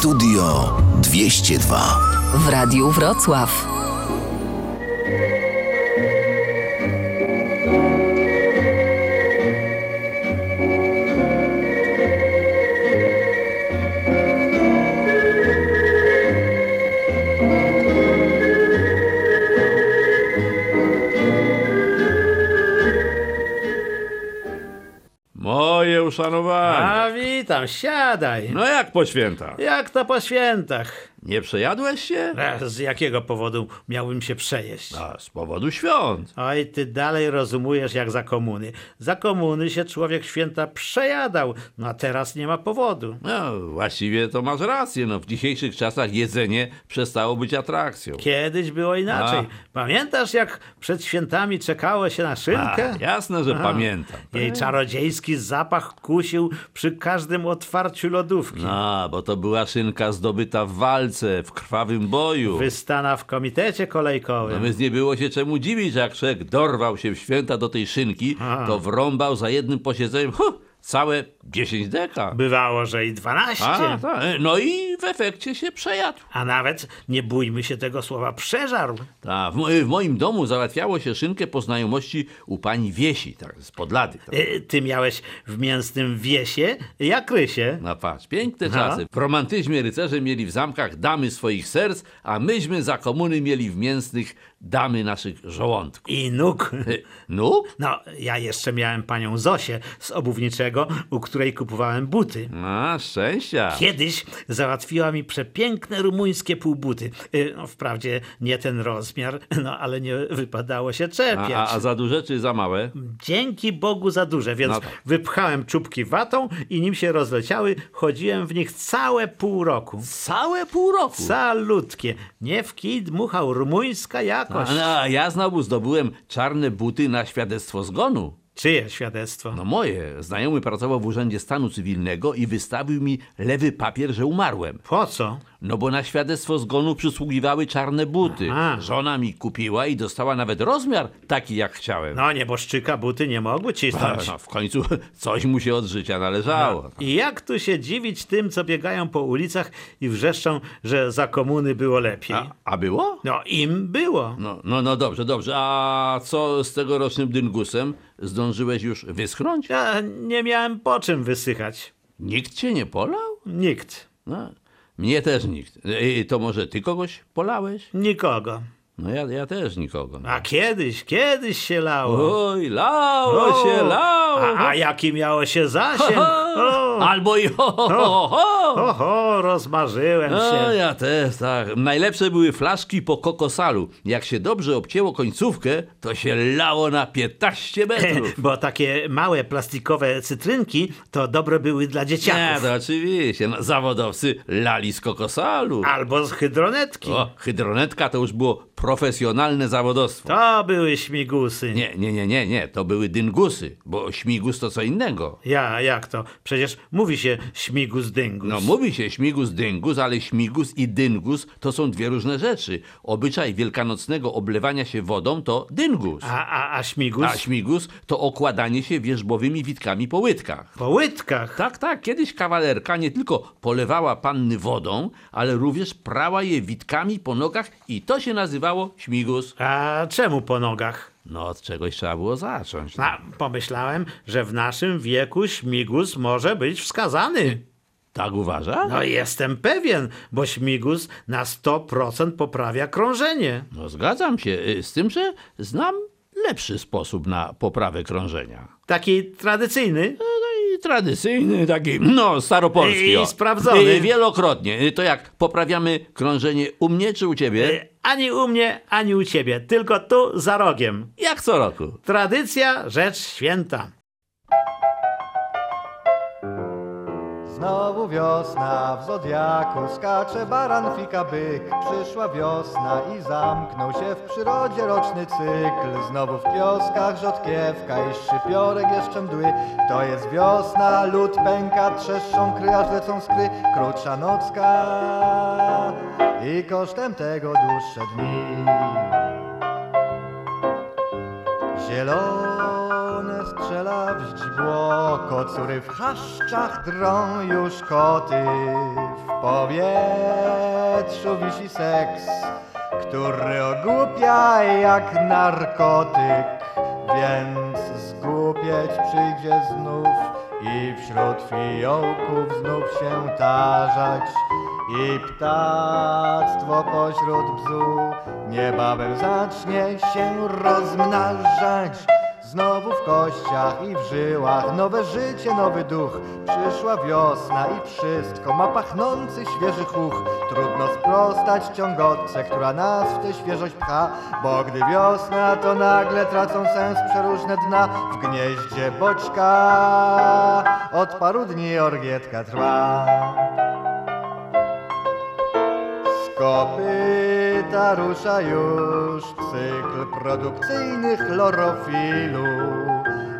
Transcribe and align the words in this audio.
Studio 0.00 0.76
202. 1.02 1.98
w 2.34 2.48
Radiu 2.48 2.90
Wrocław. 2.90 3.66
Moje 25.34 26.02
uszanowanie. 26.02 26.99
Witam, 27.40 27.68
siadaj. 27.68 28.50
No 28.52 28.66
jak 28.68 28.92
po 28.92 29.06
świętach? 29.06 29.58
Jak 29.58 29.90
to 29.90 30.04
po 30.04 30.20
świętach? 30.20 31.08
Nie 31.22 31.40
przejadłeś 31.40 32.00
się? 32.04 32.34
Z 32.66 32.78
jakiego 32.78 33.22
powodu 33.22 33.68
miałbym 33.88 34.22
się 34.22 34.34
przejeść? 34.34 34.94
A, 34.94 35.18
z 35.18 35.30
powodu 35.30 35.70
świąt. 35.70 36.32
Oj, 36.36 36.66
ty 36.66 36.86
dalej 36.86 37.30
rozumujesz 37.30 37.94
jak 37.94 38.10
za 38.10 38.22
komuny. 38.22 38.72
Za 38.98 39.16
komuny 39.16 39.70
się 39.70 39.84
człowiek 39.84 40.24
święta 40.24 40.66
przejadał, 40.66 41.54
no 41.78 41.86
a 41.88 41.94
teraz 41.94 42.36
nie 42.36 42.46
ma 42.46 42.58
powodu. 42.58 43.16
No, 43.22 43.60
właściwie 43.60 44.28
to 44.28 44.42
masz 44.42 44.60
rację. 44.60 45.06
No, 45.06 45.20
w 45.20 45.26
dzisiejszych 45.26 45.76
czasach 45.76 46.14
jedzenie 46.14 46.70
przestało 46.88 47.36
być 47.36 47.54
atrakcją. 47.54 48.16
Kiedyś 48.16 48.70
było 48.70 48.96
inaczej. 48.96 49.38
A. 49.38 49.44
Pamiętasz 49.72 50.34
jak 50.34 50.60
przed 50.80 51.04
świętami 51.04 51.58
czekało 51.58 52.10
się 52.10 52.22
na 52.22 52.30
A, 52.30 52.36
szynkę? 52.36 52.94
jasne, 53.00 53.44
że 53.44 53.56
A. 53.56 53.62
pamiętam. 53.62 54.16
Jej 54.34 54.52
czarodziejski 54.52 55.36
zapach 55.36 55.94
kusił 55.94 56.50
przy 56.74 56.92
każdym 56.92 57.46
otwarciu 57.46 58.08
lodówki. 58.08 58.60
No, 58.62 59.08
bo 59.08 59.22
to 59.22 59.36
była 59.36 59.66
szynka 59.66 60.12
zdobyta 60.12 60.66
w 60.66 60.72
walce, 60.72 61.09
w 61.44 61.52
krwawym 61.52 62.08
boju. 62.08 62.58
Wystana 62.58 63.16
w 63.16 63.24
komitecie 63.24 63.86
kolejkowym. 63.86 64.56
No 64.56 64.64
więc 64.64 64.78
nie 64.78 64.90
było 64.90 65.16
się 65.16 65.30
czemu 65.30 65.58
dziwić, 65.58 65.92
że 65.92 66.00
jak 66.00 66.14
człowiek 66.14 66.44
dorwał 66.44 66.96
się 66.96 67.14
w 67.14 67.18
święta 67.18 67.58
do 67.58 67.68
tej 67.68 67.86
szynki, 67.86 68.36
A. 68.40 68.64
to 68.66 68.78
wrąbał 68.78 69.36
za 69.36 69.50
jednym 69.50 69.78
posiedzeniem 69.78 70.32
huh, 70.32 70.54
całe 70.80 71.24
10 71.44 71.88
deka. 71.88 72.34
Bywało, 72.34 72.86
że 72.86 73.06
i 73.06 73.12
12. 73.14 73.64
A, 73.64 73.98
tak. 73.98 74.24
No 74.40 74.58
i 74.58 74.96
w 75.00 75.04
efekcie 75.04 75.54
się 75.54 75.72
przejadł. 75.72 76.18
A 76.32 76.44
nawet, 76.44 76.88
nie 77.08 77.22
bójmy 77.22 77.62
się 77.62 77.76
tego 77.76 78.02
słowa, 78.02 78.32
przeżarł. 78.32 78.94
Tak, 79.20 79.54
w, 79.54 79.56
w 79.84 79.86
moim 79.86 80.16
domu 80.18 80.46
załatwiało 80.46 80.98
się 80.98 81.14
szynkę 81.14 81.46
po 81.46 81.60
znajomości 81.60 82.26
u 82.46 82.58
pani 82.58 82.92
Wiesi, 82.92 83.34
tak, 83.34 83.54
z 83.58 83.70
Podlady. 83.70 84.18
Tak. 84.18 84.34
Y, 84.34 84.60
Ty 84.68 84.82
miałeś 84.82 85.22
w 85.46 85.58
mięsnym 85.58 86.18
wiesie, 86.18 86.76
jak 87.00 87.30
rysie. 87.30 87.78
No 87.82 87.96
patrz, 87.96 88.26
piękne 88.26 88.68
No. 88.68 88.74
czasy. 88.74 89.06
W 89.12 89.16
romantyzmie 89.16 89.82
rycerze 89.82 90.20
mieli 90.20 90.46
w 90.46 90.50
zamkach 90.50 90.96
damy 90.96 91.30
swoich 91.30 91.68
serc, 91.68 92.02
a 92.22 92.38
myśmy 92.38 92.82
za 92.82 92.98
komuny 92.98 93.40
mieli 93.40 93.70
w 93.70 93.76
mięsnych 93.76 94.34
damy 94.60 95.04
naszych 95.04 95.36
żołądków. 95.44 96.10
I 96.14 96.30
nóg. 96.30 96.70
No? 97.28 97.62
No, 97.78 98.00
ja 98.18 98.38
jeszcze 98.38 98.72
miałem 98.72 99.02
panią 99.02 99.38
Zosię 99.38 99.80
z 99.98 100.10
obuwniczego, 100.10 100.88
u 101.10 101.20
której 101.20 101.29
kupowałem 101.56 102.06
buty. 102.06 102.48
A, 102.64 102.96
szczęścia. 103.00 103.76
Kiedyś 103.78 104.24
załatwiła 104.48 105.12
mi 105.12 105.24
przepiękne 105.24 106.02
rumuńskie 106.02 106.56
półbuty. 106.56 107.10
Y, 107.34 107.54
No, 107.56 107.66
wprawdzie 107.66 108.20
nie 108.40 108.58
ten 108.58 108.80
rozmiar, 108.80 109.40
no 109.62 109.78
ale 109.78 110.00
nie 110.00 110.16
wypadało 110.30 110.92
się 110.92 111.08
czepiać. 111.08 111.52
a, 111.54 111.68
a 111.70 111.80
za 111.80 111.94
duże 111.94 112.22
czy 112.22 112.40
za 112.40 112.52
małe? 112.52 112.90
Dzięki 113.22 113.72
Bogu 113.72 114.10
za 114.10 114.26
duże, 114.26 114.56
więc 114.56 114.72
No 114.72 114.80
tak. 114.80 115.02
wypchałem 115.06 115.64
czubki 115.64 116.04
watą 116.04 116.48
i 116.70 116.80
nim 116.80 116.94
się 116.94 117.12
rozleciały. 117.12 117.76
Chodziłem 117.92 118.46
w 118.46 118.54
nich 118.54 118.72
całe 118.72 119.28
pół 119.28 119.64
roku. 119.64 120.00
Całe 120.04 120.66
pół 120.66 120.92
roku. 120.92 121.22
Salutkie. 121.22 122.14
Nie 122.40 122.62
w 122.62 122.74
kij 122.74 123.02
dmuchał 123.02 123.54
rumuńska 123.54 124.22
jakość. 124.22 124.70
A, 124.70 124.74
no, 124.74 124.98
a 125.00 125.08
ja 125.08 125.30
znowu 125.30 125.62
zdobyłem 125.62 126.10
czarne 126.28 126.70
buty 126.70 127.08
na 127.08 127.26
świadectwo 127.26 127.84
zgonu. 127.84 128.40
Czyje 128.60 128.90
świadectwo? 128.90 129.52
No 129.52 129.64
moje. 129.64 130.22
Znajomy 130.22 130.60
pracował 130.60 131.00
w 131.00 131.06
Urzędzie 131.06 131.38
Stanu 131.38 131.70
Cywilnego 131.70 132.34
i 132.34 132.46
wystawił 132.46 133.02
mi 133.02 133.18
lewy 133.38 133.72
papier, 133.72 134.12
że 134.12 134.26
umarłem. 134.26 134.78
Po 134.88 135.06
co? 135.06 135.38
No 135.62 135.78
bo 135.78 135.90
na 135.90 136.02
świadectwo 136.04 136.58
zgonu 136.58 136.94
przysługiwały 136.94 137.66
czarne 137.66 138.06
buty. 138.06 138.48
Aha. 138.50 138.76
Żona 138.80 139.18
mi 139.18 139.34
kupiła 139.34 139.86
i 139.86 139.96
dostała 139.96 140.36
nawet 140.36 140.60
rozmiar 140.60 141.08
taki 141.26 141.56
jak 141.56 141.72
chciałem. 141.72 142.16
No 142.16 142.32
nieboszczyka 142.32 142.96
buty 142.96 143.28
nie 143.28 143.40
mogły 143.40 143.74
cisnąć. 143.74 144.26
no, 144.26 144.38
w 144.38 144.48
końcu 144.48 144.82
coś 145.14 145.44
mu 145.44 145.60
się 145.60 145.74
od 145.74 145.84
życia 145.84 146.18
należało. 146.18 146.90
I 147.00 147.14
jak 147.14 147.40
tu 147.40 147.58
się 147.58 147.78
dziwić 147.80 148.24
tym, 148.24 148.50
co 148.50 148.64
biegają 148.64 149.08
po 149.08 149.20
ulicach 149.22 149.70
i 150.00 150.08
wrzeszczą, 150.08 150.60
że 150.84 151.12
za 151.12 151.26
komuny 151.28 151.74
było 151.74 152.00
lepiej? 152.00 152.36
A, 152.36 152.50
a 152.64 152.76
było? 152.76 153.20
No 153.24 153.40
im 153.46 153.88
było. 153.88 154.36
No, 154.38 154.60
no, 154.64 154.82
no 154.82 154.96
dobrze, 154.96 155.24
dobrze. 155.24 155.52
A 155.56 156.20
co 156.24 156.64
z 156.64 156.72
tegorocznym 156.72 157.28
dyngusem? 157.28 157.94
Zdążyłeś 158.18 158.82
już 158.82 159.04
wyschnąć? 159.04 159.68
Ja 159.68 160.00
nie 160.00 160.42
miałem 160.42 160.80
po 160.80 161.00
czym 161.00 161.24
wysychać. 161.24 161.92
Nikt 162.20 162.54
cię 162.54 162.74
nie 162.74 162.86
polał? 162.86 163.20
Nikt. 163.46 164.08
No, 164.26 164.50
mnie 165.00 165.22
też 165.22 165.44
nikt. 165.44 165.78
I 166.02 166.24
to 166.26 166.38
może 166.38 166.66
ty 166.66 166.80
kogoś 166.80 167.20
polałeś? 167.34 167.88
Nikogo. 167.94 168.62
No 168.98 169.10
ja, 169.10 169.22
ja 169.22 169.46
też 169.46 169.76
nikogo. 169.76 170.20
A 170.24 170.40
kiedyś, 170.40 171.04
kiedyś 171.04 171.58
się 171.58 171.80
lało. 171.80 172.48
Oj, 172.50 172.68
lało 172.68 173.64
się, 173.64 173.82
lało. 173.84 174.40
A, 174.40 174.68
a 174.68 174.74
jaki 174.74 175.12
miało 175.12 175.46
się 175.46 175.68
zasięg? 175.68 176.20
O, 176.56 176.89
Albo 177.08 177.36
i 177.36 177.48
ho, 177.48 177.72
ho, 177.72 177.88
ho, 177.88 178.28
ho. 178.28 178.74
oho, 178.74 179.42
rozmarzyłem 179.42 180.30
No, 180.30 180.50
się. 180.50 180.74
ja 180.76 180.94
też, 180.94 181.36
tak. 181.36 181.76
Najlepsze 181.76 182.30
były 182.30 182.52
flaszki 182.52 183.02
po 183.02 183.16
kokosalu. 183.16 183.88
Jak 184.04 184.24
się 184.24 184.40
dobrze 184.40 184.76
obcięło 184.76 185.12
końcówkę, 185.12 185.82
to 186.00 186.14
się 186.14 186.34
lało 186.56 186.90
na 186.90 187.06
15 187.06 187.86
metrów. 187.86 188.34
Bo 188.38 188.56
takie 188.56 189.06
małe 189.08 189.44
plastikowe 189.44 190.22
cytrynki 190.22 190.92
to 191.10 191.28
dobre 191.28 191.60
były 191.60 191.86
dla 191.86 192.00
Nie, 192.02 192.06
dzieciaków. 192.06 192.62
to 192.62 192.74
oczywiście. 192.74 193.48
No, 193.48 193.62
zawodowcy 193.62 194.34
lali 194.48 194.92
z 194.92 195.00
kokosalu. 195.00 195.82
Albo 195.86 196.26
z 196.26 196.32
hydronetki. 196.32 197.10
O, 197.10 197.30
hydronetka 197.36 198.08
to 198.08 198.18
już 198.18 198.32
było 198.32 198.62
profesjonalne 198.74 199.68
zawodowstwo. 199.68 200.28
To 200.28 200.64
były 200.64 200.96
śmigusy. 200.96 201.72
Nie, 201.72 201.94
nie, 201.96 202.12
nie, 202.12 202.26
nie, 202.26 202.46
nie. 202.46 202.68
To 202.68 202.84
były 202.84 203.08
dyngusy, 203.08 203.76
bo 203.86 204.12
śmigus 204.12 204.58
to 204.58 204.70
co 204.70 204.82
innego. 204.82 205.38
Ja, 205.44 205.80
jak 205.80 206.06
to? 206.06 206.24
Przecież 206.44 206.76
mówi 206.92 207.18
się 207.18 207.38
śmigus 207.54 208.10
dyngus. 208.10 208.50
No 208.50 208.60
mówi 208.60 208.94
się 208.94 209.10
śmigus 209.10 209.50
dyngus, 209.50 209.98
ale 209.98 210.20
śmigus 210.20 210.76
i 210.76 210.88
dyngus 210.88 211.46
to 211.60 211.72
są 211.72 211.90
dwie 211.90 212.08
różne 212.08 212.38
rzeczy. 212.38 212.80
Obyczaj 213.02 213.54
wielkanocnego 213.54 214.32
oblewania 214.34 214.84
się 214.84 215.02
wodą 215.02 215.42
to 215.42 215.66
dyngus. 215.70 216.24
A, 216.24 216.46
a, 216.46 216.78
a 216.78 216.82
śmigus? 216.82 217.24
A 217.24 217.36
śmigus 217.36 217.88
to 218.06 218.20
okładanie 218.20 218.82
się 218.82 219.00
wierzbowymi 219.00 219.64
witkami 219.64 220.08
po 220.08 220.18
łydkach. 220.18 220.72
Po 220.78 220.88
łydkach. 220.88 221.56
Tak, 221.56 221.78
tak, 221.78 222.00
kiedyś 222.00 222.34
kawalerka 222.34 222.96
nie 222.96 223.10
tylko 223.10 223.52
polewała 223.60 224.16
panny 224.16 224.58
wodą, 224.58 225.10
ale 225.32 225.54
również 225.54 225.94
prała 225.94 226.42
je 226.42 226.62
witkami 226.62 227.18
po 227.18 227.34
nogach 227.34 227.70
i 227.88 228.02
to 228.02 228.20
się 228.20 228.34
nazywało 228.34 228.94
śmigus. 228.96 229.54
A 229.58 230.06
czemu 230.10 230.42
po 230.42 230.60
nogach? 230.60 231.09
No 231.26 231.46
od 231.46 231.60
czegoś 231.60 231.96
trzeba 231.96 232.16
było 232.16 232.36
zacząć. 232.36 232.94
A, 232.98 233.18
pomyślałem, 233.38 234.06
że 234.26 234.44
w 234.44 234.52
naszym 234.52 235.00
wieku 235.00 235.48
śmigus 235.48 236.16
może 236.16 236.56
być 236.56 236.80
wskazany. 236.80 237.60
Tak 238.12 238.32
uważa? 238.32 238.86
No 238.88 239.02
jestem 239.02 239.56
pewien, 239.56 240.08
bo 240.32 240.46
śmigus 240.46 241.08
na 241.28 241.44
100% 241.44 242.32
poprawia 242.32 242.86
krążenie. 242.86 243.64
No 243.72 243.88
zgadzam 243.88 244.38
się, 244.38 244.50
y, 244.50 244.82
z 244.82 244.92
tym, 244.92 245.10
że 245.10 245.34
znam 245.58 245.94
lepszy 246.46 246.78
sposób 246.78 247.26
na 247.26 247.54
poprawę 247.58 248.04
krążenia. 248.04 248.68
Taki 248.86 249.24
tradycyjny. 249.24 250.16
I 250.80 250.82
tradycyjny, 250.82 251.66
taki, 251.66 252.00
no, 252.00 252.40
staropolski. 252.40 253.12
I 253.22 253.26
sprawdzony. 253.26 253.80
Y, 253.80 254.00
Wielokrotnie. 254.00 254.80
Y, 254.82 254.92
To 254.92 255.02
jak, 255.02 255.30
poprawiamy 255.30 256.00
krążenie 256.14 256.66
u 256.78 256.88
mnie 256.88 257.12
czy 257.14 257.28
u 257.28 257.34
ciebie? 257.34 257.70
Y, 257.70 257.88
Ani 258.02 258.32
u 258.32 258.48
mnie, 258.48 258.80
ani 258.88 259.14
u 259.14 259.24
ciebie, 259.24 259.60
tylko 259.60 260.00
tu 260.00 260.38
za 260.38 260.58
rogiem. 260.58 261.12
Jak 261.18 261.42
co 261.42 261.58
roku. 261.58 261.84
Tradycja, 262.04 262.88
rzecz 262.88 263.18
święta. 263.18 263.92
Znowu 267.60 268.08
wiosna, 268.08 268.96
w 268.96 269.06
zodiaku 269.06 269.80
skacze 269.94 270.46
baran, 270.46 270.96
fika 270.96 271.24
byk. 271.24 271.62
Przyszła 271.80 272.28
wiosna 272.28 273.00
i 273.16 273.22
zamknął 273.22 273.92
się 273.92 274.14
w 274.14 274.22
przyrodzie 274.30 274.86
roczny 274.86 275.26
cykl. 275.26 276.08
Znowu 276.10 276.38
w 276.38 276.42
kioskach 276.42 277.16
rzodkiewka 277.16 277.96
i 278.10 278.14
szczypiorek 278.14 278.86
jeszcze 278.92 279.22
mdły. 279.22 279.52
To 279.88 280.02
jest 280.02 280.28
wiosna, 280.28 281.04
lód 281.04 281.36
pęka, 281.44 281.90
trzeszczą 281.90 282.52
kry, 282.52 282.74
aż 282.74 282.90
lecą 282.90 283.20
skry. 283.20 283.50
Krótsza 283.74 284.16
nocka 284.16 284.86
i 286.44 286.64
kosztem 286.64 287.14
tego 287.14 287.52
dłuższe 287.52 288.00
dni. 288.16 288.64
Zielone 291.88 292.79
strzela 293.70 294.14
w 294.14 294.20
źdźbło, 294.28 295.18
kocury 295.28 295.80
w 295.80 295.88
chaszczach 295.88 296.84
drą 296.84 297.40
już 297.40 297.82
koty. 297.82 298.44
W 299.24 299.40
powietrzu 299.42 301.36
wisi 301.38 301.68
seks, 301.68 302.22
który 303.00 303.64
ogłupia 303.64 304.62
jak 304.62 305.14
narkotyk, 305.14 306.46
więc 307.14 307.78
zgłupieć 307.96 308.90
przyjdzie 308.90 309.62
znów 309.72 310.08
i 310.62 310.94
wśród 311.02 311.48
fiołków 311.50 312.58
znów 312.60 312.84
się 313.00 313.36
tarzać. 313.38 314.22
I 314.90 315.20
ptactwo 315.20 316.84
pośród 316.92 317.46
bzu 317.64 318.10
niebawem 318.48 319.18
zacznie 319.18 319.98
się 319.98 320.48
rozmnażać. 320.48 322.19
Znowu 322.50 322.90
w 322.90 323.04
kościach 323.04 323.74
i 323.88 323.96
w 323.96 324.14
żyłach 324.14 324.76
nowe 324.76 325.04
życie, 325.04 325.54
nowy 325.54 325.84
duch. 325.84 326.20
Przyszła 326.46 326.96
wiosna 326.96 327.66
i 327.66 327.88
wszystko 327.88 328.52
ma 328.52 328.68
pachnący 328.68 329.44
świeży 329.56 329.84
chuch. 329.84 330.24
Trudno 330.48 330.88
sprostać 331.00 331.76
ciągotce, 331.76 332.44
która 332.44 332.72
nas 332.72 333.08
w 333.08 333.22
tę 333.22 333.32
świeżość 333.34 333.74
pcha, 333.74 334.10
bo 334.42 334.64
gdy 334.64 334.78
wiosna, 334.78 335.56
to 335.56 335.74
nagle 335.74 336.26
tracą 336.26 336.64
sens 336.64 336.98
przeróżne 337.10 337.56
dna. 337.68 337.88
W 338.12 338.16
gnieździe 338.16 338.90
boczka 339.00 340.64
od 340.92 341.14
paru 341.14 341.44
dni 341.44 341.78
orgietka 341.78 342.44
trwa. 342.44 343.06
Z 346.26 346.38
kopyta 347.70 347.94
rusza 347.94 348.40
już 348.40 349.24
cykl 349.24 350.06
produkcyjny 350.20 351.16
chlorofilu. 351.16 352.44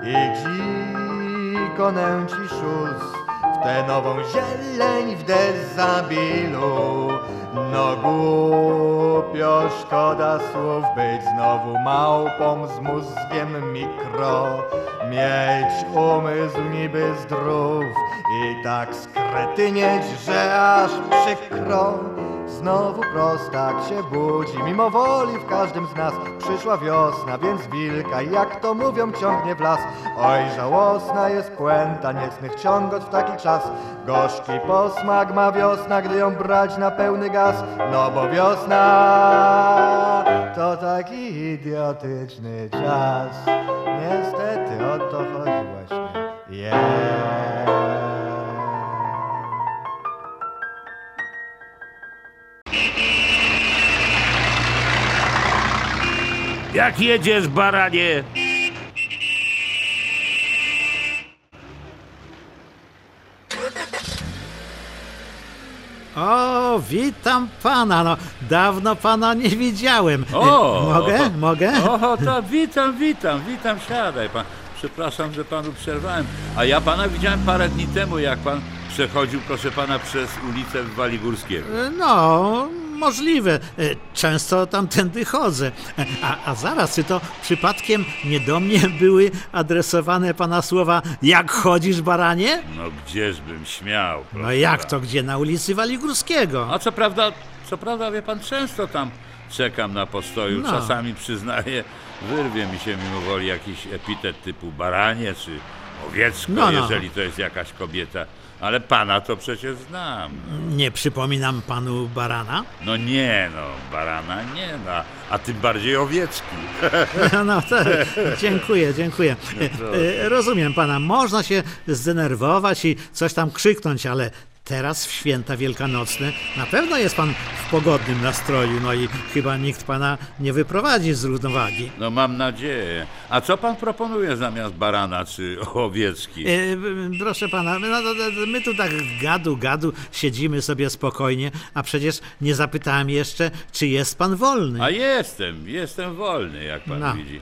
I 0.05 0.15
dziko 0.39 1.93
nęci 1.93 2.49
szus 2.49 3.03
w 3.55 3.63
tę 3.63 3.85
nową 3.89 4.17
zieleń 4.23 5.17
w 5.17 5.23
dezabilu. 5.23 7.09
No 7.73 7.97
głupio 7.97 9.63
szkoda 9.81 10.39
słów 10.39 10.85
być 10.97 11.23
znowu 11.35 11.79
małpą 11.79 12.67
z 12.67 12.81
mózgiem 12.81 13.73
mikro. 13.73 14.63
Mieć 15.11 15.97
umysł 15.97 16.61
niby 16.73 17.15
zdrów 17.23 17.85
i 18.45 18.65
tak 18.65 18.89
skretynieć, 18.95 20.05
że 20.27 20.61
aż 20.61 20.91
przykro 21.11 21.95
Znowu 22.59 23.03
prostak 23.13 23.75
się 23.89 24.03
budzi, 24.03 24.63
mimo 24.65 24.91
woli 24.91 25.39
w 25.39 25.47
każdym 25.47 25.87
z 25.87 25.95
nas 25.97 26.15
Przyszła 26.39 26.79
wiosna, 26.79 27.39
więc 27.39 27.67
wilka, 27.67 28.23
jak 28.23 28.61
to 28.61 28.75
mówią, 28.75 29.13
ciągnie 29.13 29.55
w 29.55 29.61
las. 29.61 29.81
Oj, 30.19 30.41
żałosna 30.57 31.29
jest 31.29 31.53
puenta 31.53 32.13
niecnych 32.13 32.55
ciągot 32.55 33.05
w 33.05 33.09
taki 33.09 33.43
czas. 33.43 33.71
Gorzki 34.07 34.53
posmak 34.67 35.35
ma 35.35 35.53
wiosna, 35.53 36.03
gdy 36.03 36.17
ją 36.17 36.35
brać 36.35 36.79
na 36.79 36.91
pełny 36.91 37.31
gaz. 37.31 37.57
No 37.93 38.11
bo 38.11 38.29
wiosna 38.29 38.85
to 40.57 40.77
taki 40.77 41.37
idiotyczny 41.37 42.71
czas. 42.71 43.37
Niestety 44.01 44.87
o 44.87 44.99
to 44.99 45.17
chodzi 45.17 45.67
właśnie 45.73 46.31
yeah. 46.51 47.60
Jak 56.75 57.01
jedziesz, 57.01 57.49
baranie? 57.49 58.25
O, 66.17 66.81
witam 66.89 67.49
pana. 67.63 68.05
No, 68.05 68.17
dawno 68.51 68.97
pana 68.97 69.35
nie 69.35 69.49
widziałem. 69.49 70.25
O! 70.35 70.83
Mogę? 70.95 71.31
Mogę? 71.39 71.73
O, 71.91 72.17
to 72.17 72.43
witam, 72.43 72.99
witam, 72.99 73.41
witam, 73.49 73.79
siadaj 73.89 74.29
pan. 74.29 74.45
Przepraszam, 74.77 75.33
że 75.33 75.45
panu 75.45 75.73
przerwałem. 75.73 76.27
A 76.57 76.65
ja 76.65 76.81
pana 76.81 77.09
widziałem 77.09 77.41
parę 77.41 77.69
dni 77.69 77.87
temu, 77.87 78.19
jak 78.19 78.39
pan 78.39 78.61
przechodził, 78.89 79.41
proszę 79.47 79.71
pana, 79.71 79.99
przez 79.99 80.31
ulicę 80.51 80.83
Waligórskiego. 80.97 81.67
E, 81.87 81.91
No, 81.91 82.69
możliwe. 83.01 83.55
E, 83.55 83.83
Często 84.15 84.67
tamtędy 84.67 85.25
chodzę. 85.25 85.73
E, 85.99 86.07
A, 86.23 86.37
a 86.51 86.55
zaraz, 86.55 86.95
czy 86.95 87.05
to 87.05 87.21
przypadkiem 87.43 88.05
nie 88.25 88.41
do 88.41 88.61
mnie 88.61 88.81
były 89.01 89.31
adresowane 89.53 90.35
pana 90.35 90.63
słowa 90.63 91.03
jak 91.23 91.51
chodzisz, 91.51 92.01
baranie? 92.03 92.63
No 92.77 92.83
gdzieżbym 93.07 93.65
śmiał. 93.67 94.25
No 94.33 94.53
jak 94.53 94.85
to, 94.85 95.01
gdzie? 95.01 95.23
Na 95.23 95.39
ulicy 95.39 95.75
Waligórskiego. 95.75 96.69
A 96.73 96.79
co 96.79 96.93
prawda, 96.93 97.33
co 97.71 97.79
prawda, 97.79 98.11
wie 98.11 98.23
pan, 98.23 98.41
często 98.41 98.87
tam 98.89 99.11
czekam 99.51 99.95
na 99.95 100.07
postoju. 100.07 100.61
No. 100.61 100.71
Czasami 100.71 101.15
przyznaję, 101.15 101.85
wyrwie 102.29 102.67
mi 102.67 102.79
się 102.79 102.97
mimo 102.97 103.21
woli 103.21 103.47
jakiś 103.47 103.87
epitet 103.87 104.43
typu 104.43 104.73
baranie 104.73 105.35
czy 105.35 105.51
owiecko, 106.09 106.53
No, 106.53 106.73
no. 106.73 106.81
jeżeli 106.83 107.11
to 107.11 107.21
jest 107.21 107.39
jakaś 107.39 107.73
kobieta. 107.73 108.27
Ale 108.61 108.81
pana 108.81 109.21
to 109.21 109.37
przecież 109.37 109.77
znam. 109.77 110.33
Nie 110.71 110.91
przypominam 110.91 111.63
panu 111.63 112.09
barana? 112.09 112.65
No 112.85 112.97
nie 112.97 113.51
no, 113.55 113.63
barana 113.93 114.43
nie 114.55 114.69
no, 114.87 114.93
a 115.31 115.39
tym 115.39 115.55
bardziej 115.55 115.97
owiecki. 115.97 116.57
No, 117.47 117.63
to, 117.63 117.77
dziękuję, 118.41 118.95
dziękuję. 118.95 119.37
E, 120.25 120.29
Rozumiem 120.29 120.75
pana, 120.75 120.99
można 120.99 121.43
się 121.43 121.63
zdenerwować 121.87 122.85
i 122.85 122.97
coś 123.13 123.35
tam 123.35 123.51
krzyknąć, 123.51 124.07
ale 124.07 124.31
teraz 124.71 125.07
w 125.07 125.13
święta 125.13 125.57
wielkanocne 125.57 126.33
na 126.57 126.67
pewno 126.67 126.97
jest 126.99 127.17
pan 127.17 127.35
w 127.67 127.71
pogodnym 127.71 128.23
nastroju, 128.23 128.81
no 128.83 128.95
i 128.95 129.09
chyba 129.35 129.57
nikt 129.57 129.85
pana 129.85 130.19
nie 130.41 130.53
wyprowadzi 130.53 131.15
z 131.15 131.25
równowagi. 131.25 131.91
No 131.99 132.11
mam 132.11 132.37
nadzieję. 132.37 133.07
A 133.31 133.41
co 133.41 133.57
pan 133.59 133.77
proponuje 133.77 134.37
zamiast 134.37 134.75
barana 134.75 135.25
czy 135.25 135.57
owiecki? 135.75 136.45
E, 136.49 136.53
proszę 137.19 137.49
pana, 137.49 137.79
my, 137.79 137.89
no, 137.91 138.01
no, 138.03 138.11
no, 138.15 138.47
my 138.47 138.61
tu 138.63 138.75
tak 138.75 138.91
gadu, 139.23 139.57
gadu 139.57 139.93
siedzimy 140.13 140.63
sobie 140.63 140.91
spokojnie, 140.91 141.51
a 141.75 141.83
przecież 141.83 142.19
nie 142.41 142.55
zapytałem 142.55 143.11
jeszcze, 143.11 143.51
czy 143.73 143.87
jest 143.87 144.19
pan 144.19 144.37
wolny. 144.37 144.83
A 144.83 144.91
jestem, 144.91 145.69
jestem 145.69 146.15
wolny, 146.15 146.65
jak 146.65 146.85
pan 146.85 147.01
No. 147.01 147.15
widzi. 147.15 147.41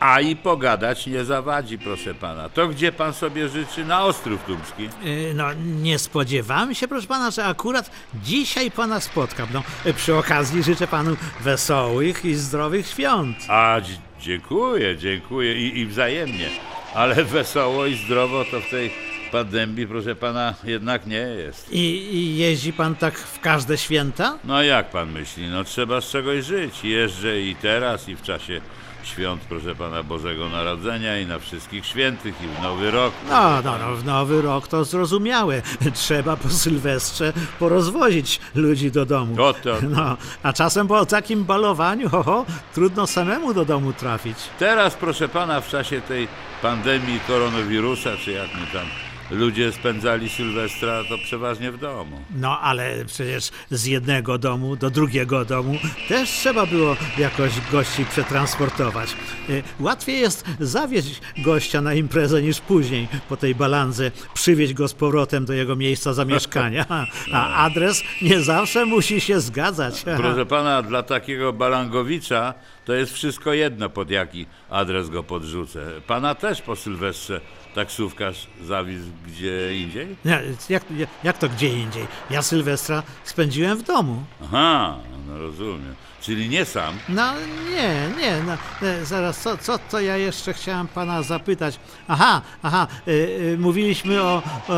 A 0.00 0.20
i 0.20 0.36
pogadać 0.36 1.06
nie 1.06 1.24
zawadzi, 1.24 1.78
proszę 1.78 2.14
pana. 2.14 2.48
To 2.48 2.68
gdzie 2.68 2.92
pan 2.92 3.14
sobie 3.14 3.48
życzy 3.48 3.84
na 3.84 4.04
Ostrów 4.04 4.44
Tubski? 4.44 4.84
E, 4.84 5.34
No, 5.34 5.46
nie 5.82 5.98
spodziewałem 5.98 6.74
się, 6.74 6.88
proszę 6.88 7.06
pana, 7.06 7.30
że 7.30 7.44
akurat 7.44 7.90
dzisiaj 8.14 8.70
pana 8.70 9.00
spotkam. 9.00 9.48
No, 9.54 9.62
przy 9.96 10.14
okazji 10.16 10.62
życzę 10.62 10.86
panu 10.86 11.16
wesołych 11.40 12.24
i 12.24 12.34
zdrowych 12.34 12.86
świąt. 12.86 13.36
A 13.48 13.80
dziękuję, 14.20 14.96
dziękuję 14.96 15.54
i, 15.68 15.78
i 15.78 15.86
wzajemnie. 15.86 16.48
Ale 16.94 17.24
wesoło 17.24 17.86
i 17.86 17.94
zdrowo 17.94 18.44
to 18.44 18.60
w 18.60 18.70
tej 18.70 18.90
pandemii, 19.32 19.86
proszę 19.86 20.14
pana, 20.16 20.54
jednak 20.64 21.06
nie 21.06 21.16
jest. 21.16 21.72
I, 21.72 22.14
I 22.14 22.36
jeździ 22.36 22.72
pan 22.72 22.94
tak 22.94 23.18
w 23.18 23.40
każde 23.40 23.78
święta? 23.78 24.38
No 24.44 24.62
jak 24.62 24.90
pan 24.90 25.12
myśli? 25.12 25.48
No 25.48 25.64
trzeba 25.64 26.00
z 26.00 26.10
czegoś 26.10 26.44
żyć. 26.44 26.84
Jeżdżę 26.84 27.40
i 27.40 27.56
teraz, 27.56 28.08
i 28.08 28.16
w 28.16 28.22
czasie 28.22 28.60
świąt, 29.06 29.42
proszę 29.48 29.74
pana, 29.74 30.02
Bożego 30.02 30.48
Narodzenia, 30.48 31.18
i 31.18 31.26
na 31.26 31.38
wszystkich 31.38 31.86
świętych, 31.86 32.34
i 32.42 32.46
w 32.46 32.62
Nowy 32.62 32.90
Rok. 32.90 33.14
No, 33.28 33.62
no, 33.62 33.78
no, 33.78 33.96
w 33.96 34.04
nowy 34.04 34.42
rok 34.42 34.68
to 34.68 34.84
zrozumiałe. 34.84 35.62
Trzeba 35.94 36.36
po 36.36 36.48
Sylwestrze 36.48 37.32
porozwozić 37.58 38.40
ludzi 38.54 38.90
do 38.90 39.06
domu. 39.06 39.36
To, 39.36 39.54
to. 39.54 39.76
No, 39.82 40.16
a 40.42 40.52
czasem 40.52 40.88
po 40.88 41.06
takim 41.06 41.44
balowaniu, 41.44 42.08
ho, 42.08 42.22
ho, 42.22 42.46
trudno 42.74 43.06
samemu 43.06 43.54
do 43.54 43.64
domu 43.64 43.92
trafić. 43.92 44.36
Teraz, 44.58 44.94
proszę 44.94 45.28
pana, 45.28 45.60
w 45.60 45.68
czasie 45.68 46.00
tej 46.00 46.28
pandemii 46.62 47.20
koronawirusa, 47.26 48.10
czy 48.24 48.32
jak 48.32 48.48
my 48.54 48.66
tam 48.72 48.86
ludzie 49.30 49.72
spędzali 49.72 50.28
Sylwestra, 50.28 51.02
to 51.08 51.18
przeważnie 51.18 51.72
w 51.72 51.78
domu. 51.78 52.20
No, 52.36 52.60
ale 52.60 53.04
przecież 53.04 53.50
z 53.70 53.84
jednego 53.86 54.38
domu 54.38 54.76
do 54.76 54.90
drugiego 54.90 55.44
domu 55.44 55.74
też 56.08 56.30
trzeba 56.30 56.66
było 56.66 56.96
jakoś 57.18 57.52
gości 57.72 58.04
przetransportować. 58.04 59.16
Y, 59.50 59.62
Łatwiej 59.80 60.20
jest 60.20 60.44
zawieźć 60.60 61.20
gościa 61.44 61.80
na 61.80 61.94
imprezę 61.94 62.42
niż 62.42 62.60
później 62.60 63.08
po 63.28 63.36
tej 63.36 63.54
balandze 63.54 64.10
przywieźć 64.34 64.74
go 64.74 64.88
z 64.88 64.94
powrotem 64.94 65.44
do 65.44 65.52
jego 65.52 65.76
miejsca 65.76 66.12
zamieszkania. 66.14 66.86
A 67.32 67.54
adres 67.64 68.02
nie 68.22 68.40
zawsze 68.40 68.86
musi 68.86 69.20
się 69.20 69.40
zgadzać. 69.40 70.04
Proszę 70.16 70.46
pana, 70.46 70.82
dla 70.82 71.02
takiego 71.02 71.52
balangowicza 71.52 72.54
to 72.90 72.94
jest 72.94 73.12
wszystko 73.12 73.52
jedno, 73.52 73.88
pod 73.90 74.10
jaki 74.10 74.46
adres 74.70 75.10
go 75.10 75.22
podrzucę. 75.22 75.80
Pana 76.06 76.34
też 76.34 76.62
po 76.62 76.76
Sylwestrze 76.76 77.40
taksówkarz 77.74 78.46
zawiózł 78.64 79.10
gdzie 79.26 79.76
indziej? 79.82 80.16
Nie, 80.24 80.42
jak, 80.68 80.84
jak 81.24 81.38
to 81.38 81.48
gdzie 81.48 81.68
indziej? 81.68 82.06
Ja 82.30 82.42
Sylwestra 82.42 83.02
spędziłem 83.24 83.78
w 83.78 83.82
domu. 83.82 84.24
Aha, 84.44 84.98
no 85.26 85.38
rozumiem. 85.38 85.94
Czyli 86.20 86.48
nie 86.48 86.64
sam. 86.64 86.98
No 87.08 87.32
nie, 87.70 88.08
nie, 88.22 88.42
no, 88.46 88.52
e, 88.88 89.04
zaraz, 89.04 89.40
co, 89.40 89.56
co 89.58 89.78
to 89.78 90.00
ja 90.00 90.16
jeszcze 90.16 90.52
chciałem 90.52 90.88
pana 90.88 91.22
zapytać? 91.22 91.78
Aha, 92.08 92.42
aha, 92.62 92.86
y, 93.08 93.10
y, 93.10 93.56
mówiliśmy 93.58 94.22
o, 94.22 94.42
o, 94.68 94.72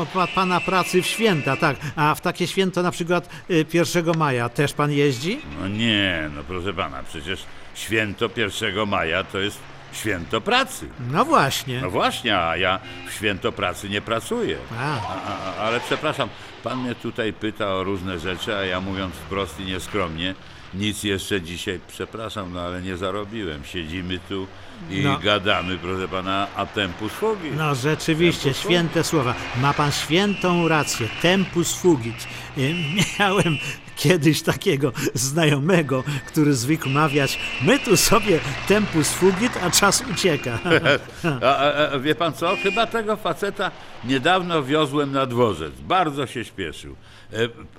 o 0.00 0.06
pa, 0.14 0.26
pana 0.26 0.60
pracy 0.60 1.02
w 1.02 1.06
święta, 1.06 1.56
tak, 1.56 1.76
a 1.96 2.14
w 2.14 2.20
takie 2.20 2.46
święto 2.46 2.82
na 2.82 2.90
przykład 2.90 3.28
y, 3.50 3.66
1 3.72 4.16
maja 4.16 4.48
też 4.48 4.72
pan 4.72 4.92
jeździ? 4.92 5.40
No 5.60 5.68
nie, 5.68 6.30
no 6.36 6.42
proszę 6.48 6.74
pana, 6.74 7.02
przecież 7.02 7.44
święto 7.74 8.30
1 8.36 8.88
maja 8.88 9.24
to 9.24 9.38
jest 9.38 9.58
święto 9.92 10.40
pracy. 10.40 10.88
No 11.12 11.24
właśnie. 11.24 11.80
No 11.80 11.90
właśnie, 11.90 12.38
a 12.38 12.56
ja 12.56 12.80
w 13.08 13.12
święto 13.12 13.52
pracy 13.52 13.88
nie 13.88 14.00
pracuję. 14.00 14.56
A, 14.78 14.94
A, 14.94 15.56
a, 15.56 15.56
ale 15.56 15.80
przepraszam, 15.80 16.28
pan 16.62 16.78
mnie 16.82 16.94
tutaj 16.94 17.32
pyta 17.32 17.74
o 17.74 17.84
różne 17.84 18.18
rzeczy, 18.18 18.56
a 18.56 18.64
ja 18.64 18.80
mówiąc 18.80 19.14
wprost 19.14 19.60
i 19.60 19.64
nieskromnie, 19.64 20.34
nic 20.74 21.02
jeszcze 21.02 21.40
dzisiaj, 21.40 21.80
przepraszam, 21.88 22.52
no 22.52 22.60
ale 22.60 22.82
nie 22.82 22.96
zarobiłem. 22.96 23.64
Siedzimy 23.64 24.18
tu 24.28 24.46
i 24.90 25.00
No. 25.04 25.18
gadamy, 25.18 25.78
proszę 25.78 26.08
pana, 26.08 26.46
a 26.56 26.66
tempus 26.66 27.12
fugi. 27.12 27.50
no 27.56 27.74
rzeczywiście, 27.74 28.42
Tempus 28.42 28.62
fugit. 28.62 28.72
święte 28.76 29.04
słowa. 29.04 29.34
Ma 29.60 29.74
pan 29.74 29.92
świętą 29.92 30.68
rację, 30.68 31.08
tempus 31.22 31.74
fugit. 31.74 32.26
Y, 32.58 32.74
Miałem 33.20 33.58
kiedyś 33.96 34.42
takiego 34.42 34.92
znajomego, 35.14 36.04
który 36.26 36.54
zwykł 36.54 36.88
mawiać, 36.88 37.38
my 37.62 37.78
tu 37.78 37.96
sobie 37.96 38.40
tempus 38.68 39.08
fugit, 39.10 39.52
a 39.62 39.70
czas 39.70 40.04
ucieka. 40.12 40.58
A, 41.42 41.46
a, 41.56 41.90
a 41.92 41.98
wie 41.98 42.14
pan 42.14 42.32
co? 42.32 42.56
Chyba 42.62 42.86
tego 42.86 43.16
faceta 43.16 43.70
niedawno 44.04 44.62
wiozłem 44.62 45.12
na 45.12 45.26
dworzec. 45.26 45.72
Bardzo 45.80 46.26
się 46.26 46.44
śpieszył. 46.44 46.96
E, 47.32 47.36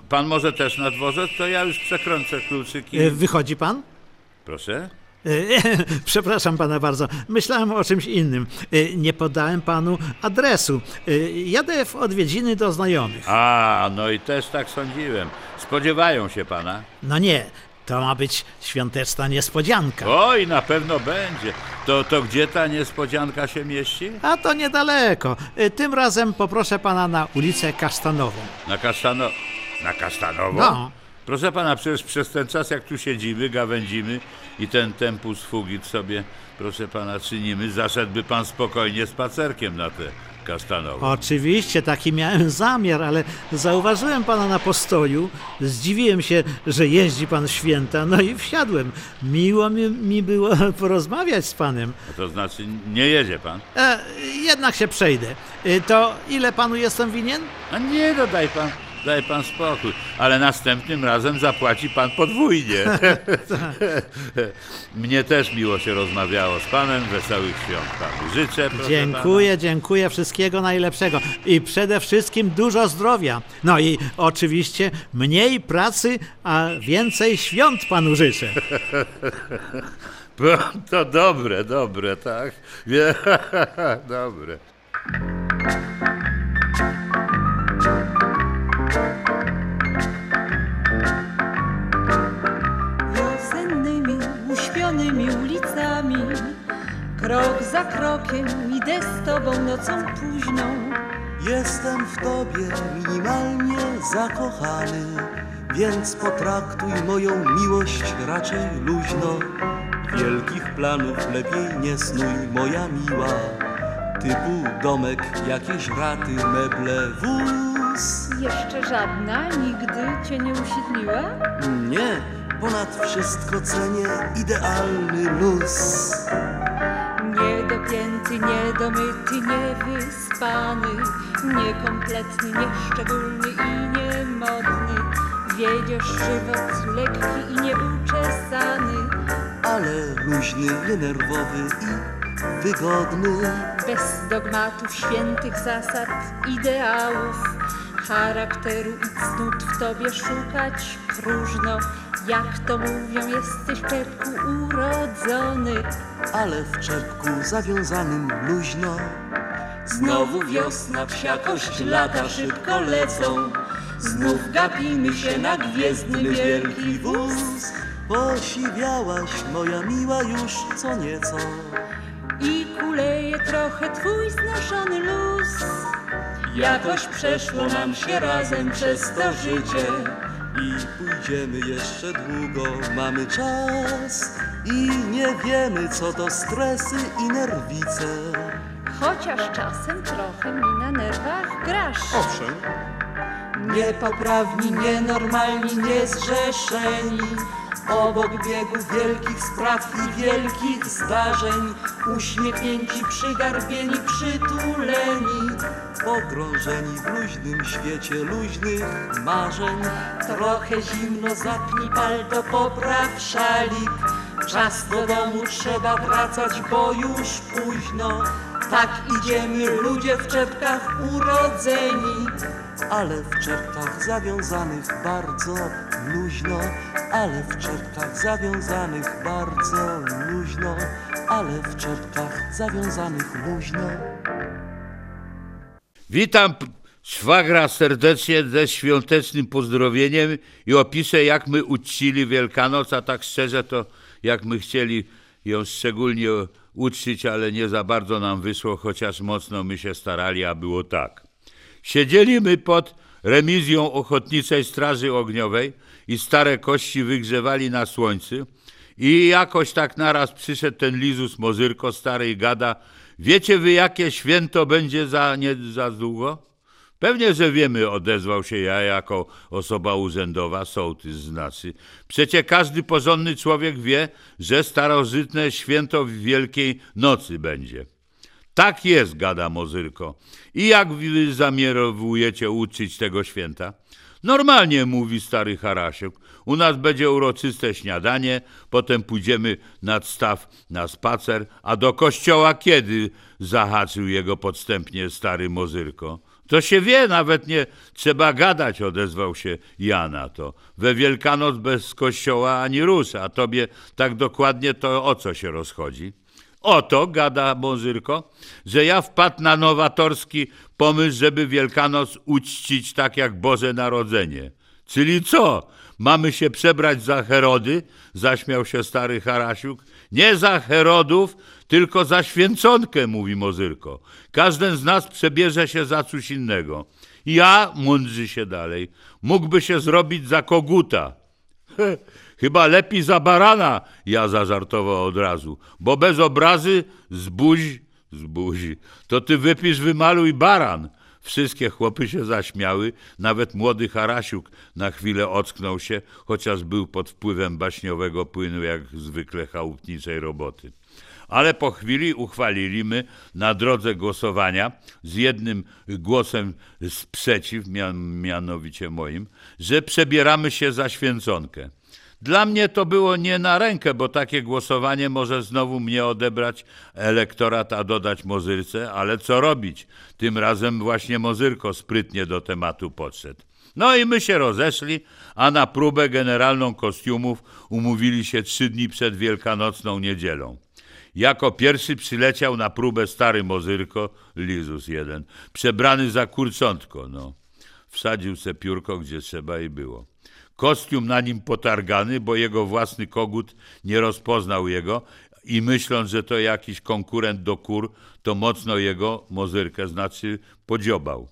Pan 0.09 0.27
może 0.27 0.53
też 0.53 0.77
na 0.77 0.91
dworzec? 0.91 1.29
To 1.37 1.47
ja 1.47 1.63
już 1.63 1.79
przekręcę 1.79 2.41
kluczyki. 2.41 2.99
Y, 3.01 3.11
Wychodzi 3.11 3.55
pan? 3.55 3.81
Proszę? 4.45 4.89
Przepraszam 6.05 6.57
pana 6.57 6.79
bardzo, 6.79 7.07
myślałem 7.29 7.71
o 7.71 7.83
czymś 7.83 8.05
innym. 8.05 8.47
Y, 8.73 8.93
Nie 8.95 9.13
podałem 9.13 9.61
panu 9.61 9.97
adresu. 10.21 10.81
Y, 11.07 11.31
Jadę 11.45 11.85
w 11.85 11.95
odwiedziny 11.95 12.55
do 12.55 12.71
znajomych. 12.71 13.23
A, 13.29 13.89
no 13.95 14.09
i 14.09 14.19
też 14.19 14.45
tak 14.47 14.69
sądziłem. 14.69 15.29
Spodziewają 15.57 16.27
się 16.29 16.45
pana? 16.45 16.83
No 17.03 17.17
nie, 17.19 17.45
to 17.85 18.01
ma 18.01 18.15
być 18.15 18.45
świąteczna 18.61 19.27
niespodzianka. 19.27 20.05
Oj, 20.09 20.47
na 20.47 20.61
pewno 20.61 20.99
będzie. 20.99 21.53
To, 21.85 22.03
to 22.03 22.21
gdzie 22.21 22.47
ta 22.47 22.67
niespodzianka 22.67 23.47
się 23.47 23.65
mieści? 23.65 24.11
A 24.21 24.37
to 24.37 24.53
niedaleko. 24.53 25.37
Y, 25.59 25.69
Tym 25.69 25.93
razem 25.93 26.33
poproszę 26.33 26.79
pana 26.79 27.07
na 27.07 27.27
ulicę 27.35 27.73
Kasztanową. 27.73 28.41
Na 28.67 28.77
Kasztano... 28.77 29.29
Na 29.83 29.93
Kasztanowo? 29.93 30.59
No. 30.59 30.91
Proszę 31.25 31.51
pana, 31.51 31.75
przecież 31.75 32.03
przez 32.03 32.29
ten 32.29 32.47
czas, 32.47 32.69
jak 32.69 32.83
tu 32.83 32.97
siedzimy, 32.97 33.49
gawędzimy 33.49 34.19
i 34.59 34.67
ten 34.67 34.93
tempus 34.93 35.41
fugit 35.43 35.85
sobie, 35.85 36.23
proszę 36.57 36.87
pana, 36.87 37.19
czynimy, 37.19 37.71
zaszedłby 37.71 38.23
pan 38.23 38.45
spokojnie 38.45 39.07
spacerkiem 39.07 39.77
na 39.77 39.89
te 39.89 40.03
Kasztanowo. 40.45 41.11
Oczywiście, 41.11 41.81
taki 41.81 42.13
miałem 42.13 42.49
zamiar, 42.49 43.03
ale 43.03 43.23
zauważyłem 43.51 44.23
pana 44.23 44.47
na 44.47 44.59
postoju, 44.59 45.29
zdziwiłem 45.61 46.21
się, 46.21 46.43
że 46.67 46.87
jeździ 46.87 47.27
pan 47.27 47.47
święta, 47.47 48.05
no 48.05 48.21
i 48.21 48.35
wsiadłem. 48.35 48.91
Miło 49.23 49.69
mi, 49.69 49.89
mi 49.89 50.23
było 50.23 50.49
porozmawiać 50.79 51.45
z 51.45 51.53
panem. 51.53 51.93
A 52.09 52.13
to 52.13 52.27
znaczy, 52.27 52.65
nie 52.93 53.07
jedzie 53.07 53.39
pan? 53.39 53.59
E, 53.75 53.99
jednak 54.41 54.75
się 54.75 54.87
przejdę. 54.87 55.27
Y, 55.65 55.81
To 55.87 56.13
ile 56.29 56.51
panu 56.53 56.75
jestem 56.75 57.11
winien? 57.11 57.41
A 57.71 57.79
nie, 57.79 58.13
no 58.13 58.27
daj 58.27 58.47
pan, 58.47 58.69
daj 59.05 59.23
pan 59.23 59.43
spokój. 59.43 59.93
Ale 60.17 60.39
następnym 60.39 61.05
razem 61.05 61.39
zapłaci 61.39 61.89
pan 61.89 62.11
podwójnie. 62.11 62.85
Mnie 64.95 65.23
też 65.23 65.55
miło 65.55 65.79
się 65.79 65.93
rozmawiało 65.93 66.59
z 66.59 66.65
panem. 66.65 67.03
Wesołych 67.03 67.55
świąt 67.65 67.85
panu 67.99 68.33
życzę. 68.33 68.69
Dziękuję, 68.89 69.57
dziękuję, 69.57 70.09
wszystkiego 70.09 70.61
najlepszego 70.61 71.19
i 71.45 71.61
przede 71.61 71.99
wszystkim 71.99 72.49
dużo 72.49 72.87
zdrowia. 72.87 73.41
No 73.63 73.79
i 73.79 73.97
oczywiście 74.17 74.91
mniej 75.13 75.59
pracy, 75.59 76.19
a 76.43 76.67
więcej 76.79 77.37
świąt 77.37 77.85
panu 77.89 78.15
życzę. 78.15 78.47
Pana. 80.37 80.73
To 80.89 81.05
dobre, 81.05 81.63
dobre, 81.63 82.15
tak? 82.15 82.53
Dobre. 84.07 84.57
Krok 97.23 97.63
za 97.71 97.83
krokiem 97.83 98.45
idę 98.75 98.99
z 99.01 99.25
tobą 99.25 99.63
nocą 99.63 100.03
późną 100.05 100.63
Jestem 101.49 102.05
w 102.05 102.17
tobie 102.17 102.67
minimalnie 102.95 103.77
zakochany, 104.13 105.05
więc 105.75 106.15
potraktuj 106.15 106.93
moją 107.07 107.31
miłość 107.59 108.03
raczej 108.27 108.59
luźno. 108.85 109.39
Wielkich 110.17 110.75
planów 110.75 111.17
lepiej 111.33 111.79
nie 111.81 111.97
snuj, 111.97 112.47
moja 112.53 112.87
miła. 112.87 113.33
Typu 114.21 114.81
domek, 114.83 115.23
jakieś 115.47 115.87
raty, 115.87 116.31
meble, 116.31 117.09
wóz. 117.09 118.29
Jeszcze 118.39 118.89
żadna 118.89 119.49
nigdy 119.49 120.29
cię 120.29 120.37
nie 120.37 120.51
usiedliła? 120.51 121.21
Nie, 121.89 122.21
ponad 122.61 123.05
wszystko 123.05 123.61
cenię 123.61 124.07
idealny 124.35 125.31
luz. 125.39 126.13
Niedopięty, 127.63 128.39
niedomyty, 128.39 129.35
niewyspany 129.47 131.03
Niekompletny, 131.43 132.51
nieszczególny 132.51 133.47
i 133.49 133.97
niemodny. 133.97 135.01
Wiedziesz 135.57 136.05
żywot 136.05 136.95
lekki 136.95 137.51
i 137.51 137.61
nieuczesany 137.61 139.09
Ale 139.63 140.25
luźny, 140.25 140.67
nienerwowy 140.89 141.67
i 141.81 142.63
wygodny. 142.63 143.51
Bez 143.87 144.29
dogmatów, 144.29 144.95
świętych 144.95 145.59
zasad, 145.59 146.09
ideałów 146.47 147.35
Charakteru 148.07 148.91
i 148.91 149.35
cnót 149.35 149.63
w 149.63 149.79
tobie 149.79 150.11
szukać 150.11 150.97
próżno 151.21 151.79
Jak 152.27 152.59
to 152.67 152.77
mówią, 152.77 153.27
jesteś 153.27 153.81
Pepku 153.81 154.29
urodzony. 154.67 155.83
Ale 156.33 156.63
w 156.63 156.79
czepku 156.79 157.27
zawiązanym 157.43 158.31
luźno. 158.47 158.97
Znowu 159.85 160.45
wiosna, 160.45 161.05
wsiakość 161.05 161.79
lata 161.79 162.29
szybko 162.29 162.79
lecą. 162.79 163.51
Znów 163.99 164.51
gapimy 164.51 165.13
się 165.13 165.37
na 165.37 165.57
gwiezdny 165.57 166.23
wielki 166.23 166.99
wóz 166.99 167.73
Posiwiałaś, 168.07 169.29
moja 169.53 169.81
miła, 169.81 170.23
już 170.23 170.53
co 170.77 170.95
nieco. 170.95 171.37
I 172.41 172.65
kuleje 172.79 173.39
trochę 173.39 173.89
twój 173.89 174.29
znoszony 174.29 174.99
luz. 174.99 175.65
Jakoś 176.55 177.07
przeszło 177.07 177.65
nam 177.65 177.95
się 177.95 178.19
razem 178.19 178.71
przez 178.71 179.11
to 179.11 179.33
życie 179.33 179.85
I 180.61 180.73
pójdziemy 180.97 181.59
jeszcze 181.67 182.13
długo, 182.13 182.69
mamy 182.95 183.25
czas. 183.27 184.39
I 184.65 184.89
nie 185.11 185.27
wiemy, 185.45 185.89
co 185.89 186.13
to 186.13 186.29
stresy 186.29 186.95
i 187.19 187.27
nerwice. 187.27 188.07
Chociaż 188.99 189.51
czasem 189.51 190.03
trochę 190.03 190.51
mi 190.51 190.79
na 190.79 190.91
nerwach 190.91 191.65
grasz 191.65 191.97
Owszem, 192.15 192.55
Niepoprawni, 193.75 194.71
nienormalni, 194.71 195.75
niezrzeszeni 195.77 197.19
obok 197.89 198.29
biegu 198.45 198.77
wielkich 198.93 199.43
spraw 199.43 199.91
i 199.95 200.21
wielkich 200.21 200.85
zdarzeń. 200.85 201.73
Uśmiechnięci, 202.17 203.03
przygarbieni, 203.09 203.93
przytuleni 204.05 205.49
Pogrążeni 206.03 206.97
w 206.97 207.05
luźnym 207.07 207.65
świecie 207.65 208.15
luźnych 208.15 208.83
marzeń. 209.23 209.77
Trochę 210.27 210.81
zimno, 210.81 211.35
zapnij 211.35 211.89
palto, 211.95 212.43
popraw 212.43 213.19
szalik 213.19 213.91
Czas 214.47 214.87
do 214.89 215.07
domu 215.07 215.43
trzeba 215.49 215.97
wracać, 215.97 216.61
bo 216.71 216.91
już 216.93 217.29
późno 217.39 218.23
Tak 218.69 218.89
idziemy, 219.19 219.71
ludzie 219.81 220.17
w 220.17 220.27
czepkach 220.27 220.89
urodzeni 221.13 222.27
ale 222.89 223.15
w 223.21 223.45
czepkach 223.45 224.05
zawiązanych 224.05 224.85
bardzo 225.03 225.55
luźno, 226.07 226.59
ale 227.13 227.43
w 227.43 227.57
czepkach 227.57 228.21
zawiązanych 228.21 229.05
bardzo 229.23 229.99
luźno, 230.31 230.75
ale 231.27 231.61
w 231.61 231.75
czepkach 231.75 232.55
zawiązanych 232.55 233.47
luźno. 233.47 233.89
Witam 236.09 236.53
szwagra 237.03 237.67
serdecznie 237.67 238.43
ze 238.43 238.67
świątecznym 238.67 239.47
pozdrowieniem 239.47 240.37
i 240.65 240.73
opiszę, 240.73 241.23
jak 241.23 241.47
my 241.47 241.63
uczcili 241.63 242.27
Wielkanoc, 242.27 242.93
a 242.93 243.01
tak 243.01 243.23
szczerze 243.23 243.63
to 243.63 243.85
jak 244.23 244.45
my 244.45 244.59
chcieli 244.59 245.03
ją 245.45 245.65
szczególnie 245.65 246.29
uczcić, 246.73 247.25
ale 247.25 247.51
nie 247.51 247.69
za 247.69 247.83
bardzo 247.83 248.19
nam 248.19 248.41
wyszło, 248.41 248.77
chociaż 248.77 249.21
mocno 249.21 249.63
my 249.63 249.77
się 249.77 249.95
starali, 249.95 250.45
a 250.45 250.55
było 250.55 250.83
tak. 250.83 251.27
Siedzieliśmy 251.83 252.57
pod 252.57 252.95
remizją 253.23 253.91
Ochotniczej 253.91 254.63
Straży 254.63 255.13
Ogniowej 255.13 255.73
i 256.07 256.17
stare 256.17 256.57
kości 256.57 257.03
wygrzewali 257.03 257.69
na 257.69 257.85
słońcu 257.85 258.35
i 258.97 259.27
jakoś 259.27 259.71
tak 259.71 259.97
naraz 259.97 260.31
przyszedł 260.31 260.77
ten 260.77 260.99
Lizus 260.99 261.39
Mozyrko 261.39 261.91
stary 261.91 262.29
i 262.29 262.37
gada 262.37 262.75
Wiecie 263.19 263.57
wy 263.57 263.71
jakie 263.71 264.11
święto 264.11 264.65
będzie 264.65 265.07
za, 265.07 265.35
nie 265.35 265.55
za 265.71 265.91
długo? 265.91 266.53
Pewnie, 266.99 267.33
że 267.33 267.51
wiemy, 267.51 267.89
odezwał 267.89 268.43
się 268.43 268.57
ja 268.57 268.81
jako 268.81 269.27
osoba 269.49 269.95
urzędowa, 269.95 270.65
sołtys 270.65 271.15
znaczy. 271.15 271.73
Przecie 272.07 272.43
każdy 272.43 272.83
porządny 272.83 273.35
człowiek 273.35 273.79
wie, 273.79 274.09
że 274.39 274.63
starożytne 274.63 275.51
święto 275.51 276.05
Wielkiej 276.05 276.79
Nocy 276.95 277.39
będzie. 277.39 277.85
Tak 278.53 278.85
jest, 278.85 279.17
gada 279.17 279.49
Mozyrko. 279.49 280.15
I 280.53 280.67
jak 280.67 280.93
wy 280.93 281.33
zamierowujecie 281.33 282.49
uczyć 282.49 282.97
tego 282.97 283.23
święta? 283.23 283.73
Normalnie, 284.23 284.85
mówi 284.85 285.21
stary 285.21 285.57
Harasiuk. 285.57 286.19
U 286.45 286.55
nas 286.55 286.77
będzie 286.77 287.11
uroczyste 287.11 287.73
śniadanie, 287.73 288.41
potem 288.69 289.03
pójdziemy 289.03 289.57
nad 289.81 290.05
staw 290.05 290.47
na 290.69 290.87
spacer, 290.87 291.45
a 291.63 291.75
do 291.75 291.93
kościoła 291.93 292.53
kiedy? 292.53 293.09
Zahaczył 293.39 294.07
jego 294.07 294.37
podstępnie 294.37 295.09
stary 295.09 295.49
Mozyrko. 295.49 296.19
To 296.47 296.61
się 296.61 296.81
wie, 296.81 297.07
nawet 297.07 297.47
nie 297.47 297.65
trzeba 297.93 298.33
gadać, 298.33 298.81
odezwał 298.81 299.35
się 299.35 299.57
Jana 299.79 300.29
to. 300.29 300.53
We 300.77 300.95
Wielkanoc 300.95 301.57
bez 301.57 301.95
kościoła 301.95 302.61
ani 302.61 302.83
rusz, 302.83 303.15
a 303.15 303.29
tobie 303.29 303.67
tak 303.95 304.15
dokładnie 304.15 304.73
to 304.73 305.05
o 305.05 305.15
co 305.15 305.33
się 305.33 305.51
rozchodzi? 305.51 306.13
Oto, 306.63 307.07
gada 307.07 307.55
Mozyrko, 307.55 308.31
że 308.65 308.85
ja 308.85 309.01
wpadł 309.01 309.43
na 309.43 309.57
nowatorski 309.57 310.47
pomysł, 310.77 311.17
żeby 311.17 311.47
Wielkanoc 311.47 312.17
uczcić 312.25 312.93
tak 312.93 313.17
jak 313.17 313.41
Boże 313.41 313.73
Narodzenie. 313.73 314.51
Czyli 314.85 315.21
co? 315.21 315.67
Mamy 315.99 316.31
się 316.31 316.49
przebrać 316.49 317.03
za 317.03 317.23
Herody? 317.23 317.83
Zaśmiał 318.13 318.65
się 318.65 318.83
stary 318.83 319.21
Harasiuk. 319.21 319.83
Nie 320.11 320.35
za 320.35 320.59
Herodów, 320.59 321.37
tylko 321.67 322.05
za 322.05 322.23
święconkę, 322.23 323.07
mówi 323.07 323.35
Mozyrko. 323.35 323.99
Każdy 324.31 324.77
z 324.77 324.83
nas 324.83 325.07
przebierze 325.07 325.67
się 325.67 325.85
za 325.85 326.03
coś 326.03 326.31
innego. 326.31 326.85
Ja, 327.25 327.71
mądrzy 327.75 328.27
się 328.27 328.45
dalej, 328.45 328.91
mógłby 329.21 329.61
się 329.61 329.79
zrobić 329.79 330.27
za 330.27 330.41
koguta. 330.41 331.22
Chyba 332.41 332.67
lepiej 332.67 333.01
za 333.03 333.19
barana, 333.19 333.81
ja 334.05 334.27
zażartował 334.27 335.05
od 335.05 335.17
razu, 335.17 335.57
bo 335.79 335.97
bez 335.97 336.19
obrazy 336.19 336.83
z 337.11 337.29
buzi, 337.29 337.79
z 338.11 338.23
buzi, 338.23 338.77
to 339.07 339.21
ty 339.21 339.37
wypisz, 339.37 339.79
wymaluj 339.79 340.33
baran. 340.33 340.89
Wszystkie 341.21 341.69
chłopy 341.69 342.07
się 342.07 342.25
zaśmiały, 342.25 342.93
nawet 343.19 343.55
młody 343.55 343.89
Harasiuk 343.89 344.51
na 344.75 344.91
chwilę 344.91 345.29
ocknął 345.29 345.79
się, 345.79 346.01
chociaż 346.25 346.63
był 346.63 346.87
pod 346.87 347.09
wpływem 347.09 347.57
baśniowego 347.57 348.25
płynu, 348.25 348.63
jak 348.63 348.81
zwykle 348.93 349.47
chałupniczej 349.47 350.19
roboty. 350.19 350.71
Ale 351.33 351.53
po 351.53 351.71
chwili 351.71 352.13
uchwaliliśmy 352.13 353.03
na 353.35 353.53
drodze 353.53 353.95
głosowania 353.95 354.71
z 355.03 355.15
jednym 355.15 355.63
głosem 355.87 356.53
sprzeciw, 356.89 357.67
mian, 357.67 358.21
mianowicie 358.21 358.89
moim, 358.89 359.27
że 359.59 359.81
przebieramy 359.81 360.51
się 360.51 360.71
za 360.71 360.89
święconkę. 360.89 361.69
Dla 362.21 362.45
mnie 362.45 362.69
to 362.69 362.85
było 362.85 363.15
nie 363.15 363.39
na 363.39 363.57
rękę, 363.59 363.93
bo 363.93 364.09
takie 364.09 364.43
głosowanie 364.43 365.09
może 365.09 365.43
znowu 365.43 365.79
mnie 365.79 366.05
odebrać 366.05 366.65
elektorat, 366.93 367.73
a 367.73 367.83
dodać 367.83 368.25
Mozyrce, 368.25 368.91
ale 368.91 369.17
co 369.17 369.41
robić? 369.41 369.87
Tym 370.17 370.37
razem 370.37 370.79
właśnie 370.79 371.19
Mozyrko 371.19 371.73
sprytnie 371.73 372.25
do 372.25 372.41
tematu 372.41 372.91
podszedł. 372.91 373.41
No 373.75 373.95
i 373.95 374.05
my 374.05 374.21
się 374.21 374.37
rozeszli, 374.37 374.99
a 375.35 375.51
na 375.51 375.67
próbę 375.67 376.09
generalną 376.09 376.73
kostiumów 376.73 377.43
umówili 377.69 378.25
się 378.25 378.43
trzy 378.43 378.69
dni 378.69 378.89
przed 378.89 379.15
Wielkanocną 379.15 379.99
niedzielą. 379.99 380.57
Jako 381.15 381.51
pierwszy 381.51 381.95
przyleciał 381.95 382.57
na 382.57 382.69
próbę 382.69 383.07
stary 383.07 383.43
Mozyrko, 383.43 384.09
Lizus 384.35 384.87
jeden, 384.87 385.23
przebrany 385.53 386.11
za 386.11 386.27
kurczątko, 386.27 387.07
no. 387.07 387.33
Wsadził 387.87 388.35
se 388.35 388.53
piórko, 388.53 388.97
gdzie 388.97 389.21
trzeba 389.21 389.59
i 389.59 389.69
było. 389.69 390.05
Kostium 390.55 391.07
na 391.07 391.21
nim 391.21 391.41
potargany, 391.41 392.19
bo 392.19 392.35
jego 392.35 392.65
własny 392.65 393.07
kogut 393.07 393.55
nie 393.83 394.01
rozpoznał 394.01 394.67
jego 394.67 395.01
i 395.43 395.61
myśląc, 395.61 396.09
że 396.09 396.23
to 396.23 396.39
jakiś 396.39 396.81
konkurent 396.81 397.43
do 397.43 397.57
kur, 397.57 397.91
to 398.21 398.35
mocno 398.35 398.77
jego, 398.77 399.25
Mozyrkę 399.29 399.87
znaczy, 399.87 400.39
podziobał. 400.65 401.27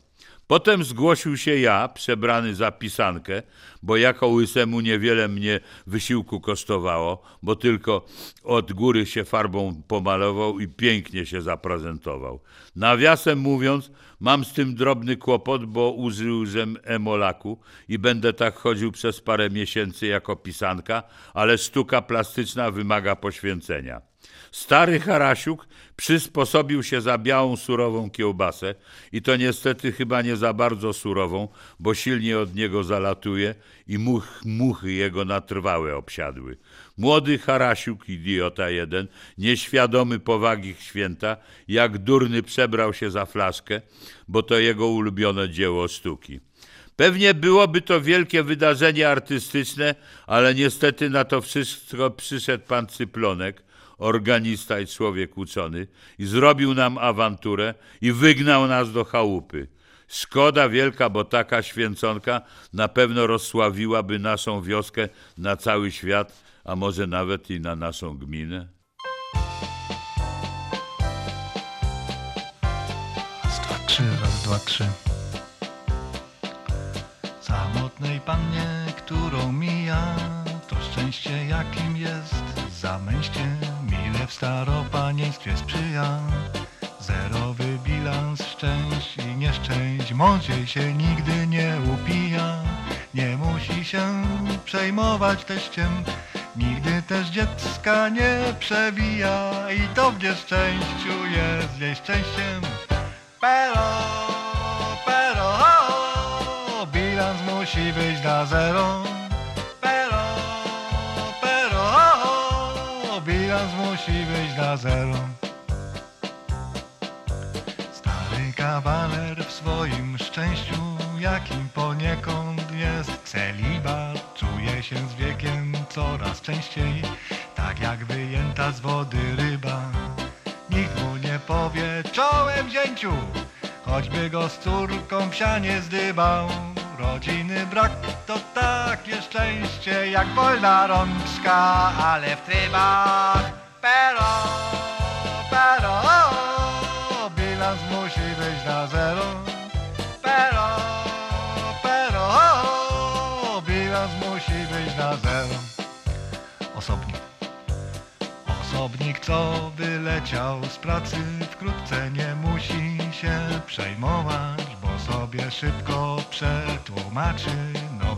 Potem 0.51 0.83
zgłosił 0.83 1.37
się 1.37 1.57
ja, 1.57 1.87
przebrany 1.87 2.55
za 2.55 2.71
pisankę, 2.71 3.43
bo 3.83 3.97
jako 3.97 4.27
łysemu 4.27 4.81
niewiele 4.81 5.27
mnie 5.27 5.59
wysiłku 5.87 6.41
kosztowało, 6.41 7.23
bo 7.43 7.55
tylko 7.55 8.05
od 8.43 8.73
góry 8.73 9.05
się 9.05 9.25
farbą 9.25 9.81
pomalował 9.87 10.59
i 10.59 10.67
pięknie 10.67 11.25
się 11.25 11.41
zaprezentował. 11.41 12.39
Nawiasem 12.75 13.39
mówiąc, 13.39 13.91
mam 14.19 14.45
z 14.45 14.53
tym 14.53 14.75
drobny 14.75 15.17
kłopot, 15.17 15.65
bo 15.65 15.91
użyłem 15.91 16.77
emolaku 16.83 17.59
i 17.89 17.99
będę 17.99 18.33
tak 18.33 18.55
chodził 18.55 18.91
przez 18.91 19.21
parę 19.21 19.49
miesięcy 19.49 20.07
jako 20.07 20.35
pisanka, 20.35 21.03
ale 21.33 21.57
sztuka 21.57 22.01
plastyczna 22.01 22.71
wymaga 22.71 23.15
poświęcenia. 23.15 24.10
Stary 24.51 24.99
Harasiuk 24.99 25.67
przysposobił 25.95 26.83
się 26.83 27.01
za 27.01 27.17
białą, 27.17 27.57
surową 27.57 28.09
kiełbasę 28.09 28.75
i 29.11 29.21
to 29.21 29.35
niestety 29.35 29.91
chyba 29.91 30.21
nie 30.21 30.35
za 30.35 30.53
bardzo 30.53 30.93
surową, 30.93 31.47
bo 31.79 31.93
silnie 31.93 32.39
od 32.39 32.55
niego 32.55 32.83
zalatuje 32.83 33.55
i 33.87 33.97
much, 33.97 34.27
muchy 34.45 34.91
jego 34.91 35.25
na 35.25 35.41
trwałe 35.41 35.95
obsiadły. 35.95 36.57
Młody 36.97 37.37
Harasiuk, 37.37 38.09
idiota 38.09 38.69
jeden, 38.69 39.07
nieświadomy 39.37 40.19
powagi 40.19 40.75
święta, 40.79 41.37
jak 41.67 41.97
durny 41.97 42.43
przebrał 42.43 42.93
się 42.93 43.11
za 43.11 43.25
flaszkę, 43.25 43.81
bo 44.27 44.43
to 44.43 44.59
jego 44.59 44.87
ulubione 44.87 45.49
dzieło 45.49 45.87
sztuki. 45.87 46.39
Pewnie 46.95 47.33
byłoby 47.33 47.81
to 47.81 48.01
wielkie 48.01 48.43
wydarzenie 48.43 49.09
artystyczne, 49.09 49.95
ale 50.27 50.55
niestety 50.55 51.09
na 51.09 51.25
to 51.25 51.41
wszystko 51.41 52.11
przyszedł 52.11 52.63
pan 52.67 52.87
Cyplonek, 52.87 53.63
organista 54.01 54.79
i 54.79 54.87
człowiek 54.87 55.37
uczony, 55.37 55.87
i 56.19 56.25
zrobił 56.25 56.73
nam 56.73 56.97
awanturę 56.97 57.73
i 58.01 58.11
wygnał 58.11 58.67
nas 58.67 58.91
do 58.91 59.05
chałupy. 59.05 59.67
Szkoda 60.07 60.69
wielka, 60.69 61.09
bo 61.09 61.23
taka 61.23 61.63
święconka 61.63 62.41
na 62.73 62.87
pewno 62.87 63.27
rozsławiłaby 63.27 64.19
naszą 64.19 64.61
wioskę 64.61 65.09
na 65.37 65.57
cały 65.57 65.91
świat, 65.91 66.43
a 66.63 66.75
może 66.75 67.07
nawet 67.07 67.49
i 67.49 67.59
na 67.59 67.75
naszą 67.75 68.17
gminę. 68.17 68.67
Dwa, 73.43 73.87
trzy, 73.87 74.03
raz, 74.21 74.43
dwa, 74.43 74.59
trzy. 74.59 74.85
Samotnej 77.41 78.19
pannie, 78.19 78.85
którą 78.97 79.51
mija, 79.51 80.15
to 80.67 80.75
szczęście 80.75 81.45
jakim 81.45 81.97
jest 81.97 82.43
zamęście, 82.81 83.70
mile 84.21 84.27
w 84.27 84.33
staropanieństwie 84.33 85.57
sprzyja. 85.57 86.19
Zerowy 86.99 87.79
bilans 87.83 88.41
szczęść 88.41 89.17
i 89.17 89.35
nieszczęść, 89.35 90.13
mądrzej 90.13 90.67
się 90.67 90.93
nigdy 90.93 91.47
nie 91.47 91.77
upija. 91.93 92.57
Nie 93.13 93.37
musi 93.37 93.85
się 93.85 94.23
przejmować 94.65 95.43
teściem, 95.43 96.03
nigdy 96.55 97.01
też 97.01 97.27
dziecka 97.27 98.09
nie 98.09 98.53
przewija. 98.59 99.51
I 99.71 99.95
to 99.95 100.11
w 100.11 100.23
nieszczęściu 100.23 101.25
jest 101.35 101.79
jej 101.79 101.95
szczęściem. 101.95 102.61
Pero, 103.41 103.87
pero, 105.05 105.57
bilans 106.93 107.41
musi 107.49 107.93
być 107.93 108.23
na 108.23 108.45
zero. 108.45 109.10
Zero. 114.77 115.15
Stary 117.93 118.53
kawaler 118.55 119.45
w 119.45 119.51
swoim 119.51 120.17
szczęściu, 120.17 120.97
jakim 121.19 121.69
poniekąd 121.73 122.71
jest 122.71 123.11
celibat, 123.23 124.35
czuje 124.35 124.83
się 124.83 124.95
z 124.95 125.13
wiekiem 125.13 125.73
coraz 125.89 126.41
częściej, 126.41 127.01
tak 127.55 127.79
jak 127.79 128.05
wyjęta 128.05 128.71
z 128.71 128.79
wody 128.79 129.35
ryba. 129.37 129.81
Nikt 130.69 131.03
mu 131.03 131.17
nie 131.17 131.39
powie 131.47 132.03
czołem 132.11 132.69
zięciu, 132.69 133.13
choćby 133.85 134.29
go 134.29 134.49
z 134.49 134.59
córką 134.59 135.29
w 135.29 135.35
sianie 135.35 135.81
zdybał. 135.81 136.47
Rodziny 136.99 137.65
brak 137.65 137.91
to 138.27 138.39
takie 138.53 139.21
szczęście 139.21 140.11
jak 140.11 140.27
wolna 140.27 140.87
rączka, 140.87 141.53
ale 141.97 142.35
w 142.35 142.41
trybach 142.41 143.60
pero, 143.81 144.29
pero, 145.49 145.93
bilans 147.35 147.81
musi 147.91 148.27
być 148.39 148.65
na 148.65 148.87
zero. 148.87 149.25
Pero, 150.21 150.65
pero, 151.83 152.25
bilans 153.65 154.11
musi 154.21 154.59
być 154.71 154.97
na 154.97 155.17
zero. 155.17 155.55
Osobnik. 156.75 157.21
Osobnik, 158.61 159.19
co 159.19 159.71
wyleciał 159.75 160.65
z 160.65 160.77
pracy, 160.77 161.17
wkrótce 161.51 162.11
nie 162.11 162.35
musi 162.35 162.97
się 163.11 163.39
przejmować, 163.65 164.65
bo 164.81 165.13
sobie 165.13 165.51
szybko 165.51 166.17
przetłumaczy. 166.29 167.55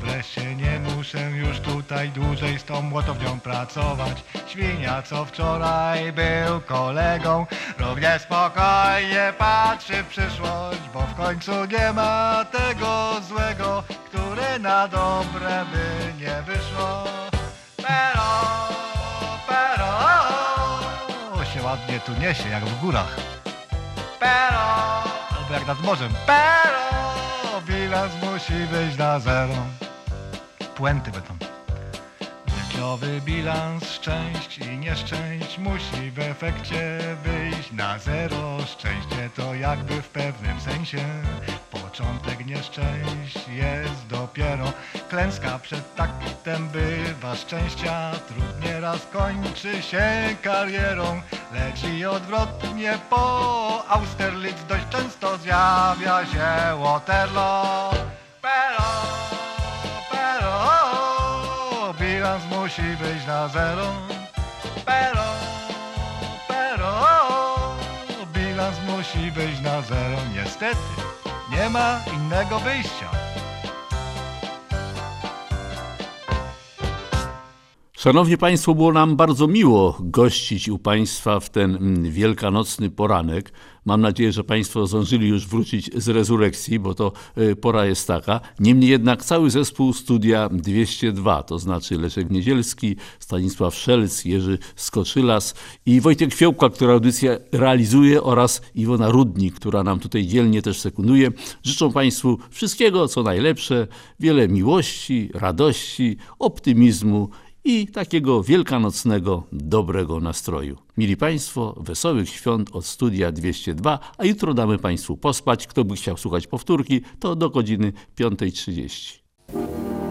No 0.05 0.11
wreszcie 0.11 0.55
nie 0.55 0.79
muszę 0.79 1.21
już 1.31 1.59
tutaj 1.59 2.09
dłużej 2.09 2.59
z 2.59 2.63
tą 2.63 2.81
młotownią 2.81 3.39
pracować. 3.39 4.23
Świnia, 4.47 5.01
co 5.01 5.25
wczoraj 5.25 6.13
był 6.13 6.61
kolegą, 6.61 7.45
równie 7.77 8.19
spokojnie 8.19 9.33
patrzy 9.37 10.03
w 10.03 10.07
przyszłość, 10.07 10.81
bo 10.93 11.01
w 11.01 11.15
końcu 11.15 11.51
nie 11.65 11.93
ma 11.93 12.45
tego 12.51 13.13
złego, 13.27 13.83
które 14.05 14.59
na 14.59 14.87
dobre 14.87 15.65
by 15.71 16.13
nie 16.23 16.41
wyszło. 16.41 17.03
Pero, 17.77 18.41
pero, 19.47 19.87
się 21.53 21.63
ładnie 21.63 21.99
tu 21.99 22.11
niesie, 22.21 22.49
jak 22.49 22.65
w 22.65 22.79
górach. 22.81 23.15
Pero, 24.19 24.63
albo 25.37 25.53
jak 25.53 25.67
nad 25.67 25.81
morzem. 25.81 26.13
Pero, 26.25 27.61
bilans 27.67 28.13
musi 28.23 28.67
być 28.71 28.97
na 28.97 29.19
zero. 29.19 29.82
Puenty 30.75 31.11
będą. 31.11 31.33
Myślowy 32.57 33.21
bilans 33.21 33.91
szczęść 33.91 34.57
i 34.57 34.77
nieszczęść 34.77 35.57
musi 35.57 36.11
w 36.11 36.19
efekcie 36.19 36.99
wyjść 37.23 37.71
na 37.71 37.99
zero. 37.99 38.57
Szczęście 38.65 39.29
to 39.35 39.53
jakby 39.55 40.01
w 40.01 40.07
pewnym 40.07 40.61
sensie 40.61 40.97
początek 41.71 42.45
nieszczęść 42.45 43.47
jest 43.47 44.07
dopiero. 44.07 44.73
Klęska 45.09 45.59
przed 45.59 45.95
taktem 45.95 46.69
bywa 46.69 47.35
szczęścia, 47.35 48.11
trud 48.27 48.65
nieraz 48.65 49.07
kończy 49.13 49.81
się 49.81 50.35
karierą, 50.41 51.21
lecz 51.53 51.83
i 51.83 52.05
odwrotnie 52.05 52.97
po 53.09 53.85
Austerlitz 53.89 54.63
dość 54.69 54.83
często 54.89 55.37
zjawia 55.37 56.25
się 56.25 56.83
Waterloo. 56.83 57.82
Musi 62.77 62.97
być 62.97 63.27
na 63.27 63.47
zero. 63.47 63.85
Pero, 64.85 65.23
pero, 66.47 66.93
bilans 68.33 68.77
musi 68.87 69.31
być 69.31 69.61
na 69.61 69.81
zero. 69.81 70.17
Niestety, 70.33 70.77
nie 71.51 71.69
ma 71.69 71.99
innego 72.13 72.59
wyjścia. 72.59 73.09
Szanowni 78.03 78.37
Państwo, 78.37 78.75
było 78.75 78.93
nam 78.93 79.15
bardzo 79.15 79.47
miło 79.47 79.97
gościć 79.99 80.69
u 80.69 80.79
Państwa 80.79 81.39
w 81.39 81.49
ten 81.49 81.75
mm, 81.75 82.11
wielkanocny 82.11 82.89
poranek. 82.89 83.51
Mam 83.85 84.01
nadzieję, 84.01 84.31
że 84.31 84.43
Państwo 84.43 84.87
zdążyli 84.87 85.27
już 85.27 85.47
wrócić 85.47 85.89
z 85.95 86.07
rezurekcji, 86.07 86.79
bo 86.79 86.93
to 86.93 87.11
y, 87.37 87.55
pora 87.55 87.85
jest 87.85 88.07
taka. 88.07 88.39
Niemniej 88.59 88.89
jednak 88.89 89.25
cały 89.25 89.49
zespół 89.49 89.93
Studia 89.93 90.49
202, 90.49 91.43
to 91.43 91.59
znaczy 91.59 91.97
Leszek 91.97 92.29
Niedzielski, 92.29 92.95
Stanisław 93.19 93.75
Szelc, 93.75 94.25
Jerzy 94.25 94.57
Skoczylas 94.75 95.55
i 95.85 96.01
Wojtek 96.01 96.33
Fiołka, 96.33 96.69
która 96.69 96.93
audycję 96.93 97.39
realizuje 97.51 98.23
oraz 98.23 98.61
Iwona 98.75 99.09
Rudnik, 99.09 99.55
która 99.55 99.83
nam 99.83 99.99
tutaj 99.99 100.25
dzielnie 100.25 100.61
też 100.61 100.79
sekunduje. 100.79 101.31
Życzą 101.63 101.91
Państwu 101.91 102.39
wszystkiego, 102.49 103.07
co 103.07 103.23
najlepsze, 103.23 103.87
wiele 104.19 104.47
miłości, 104.47 105.29
radości, 105.33 106.17
optymizmu 106.39 107.29
i 107.63 107.87
takiego 107.87 108.43
wielkanocnego, 108.43 109.43
dobrego 109.51 110.19
nastroju. 110.19 110.77
Mili 110.97 111.17
Państwo, 111.17 111.75
wesołych 111.77 112.29
świąt 112.29 112.69
od 112.75 112.85
studia 112.85 113.31
202, 113.31 113.99
a 114.17 114.25
jutro 114.25 114.53
damy 114.53 114.77
Państwu 114.77 115.17
pospać. 115.17 115.67
Kto 115.67 115.83
by 115.83 115.95
chciał 115.95 116.17
słuchać 116.17 116.47
powtórki, 116.47 117.01
to 117.19 117.35
do 117.35 117.49
godziny 117.49 117.93
5.30. 118.19 120.02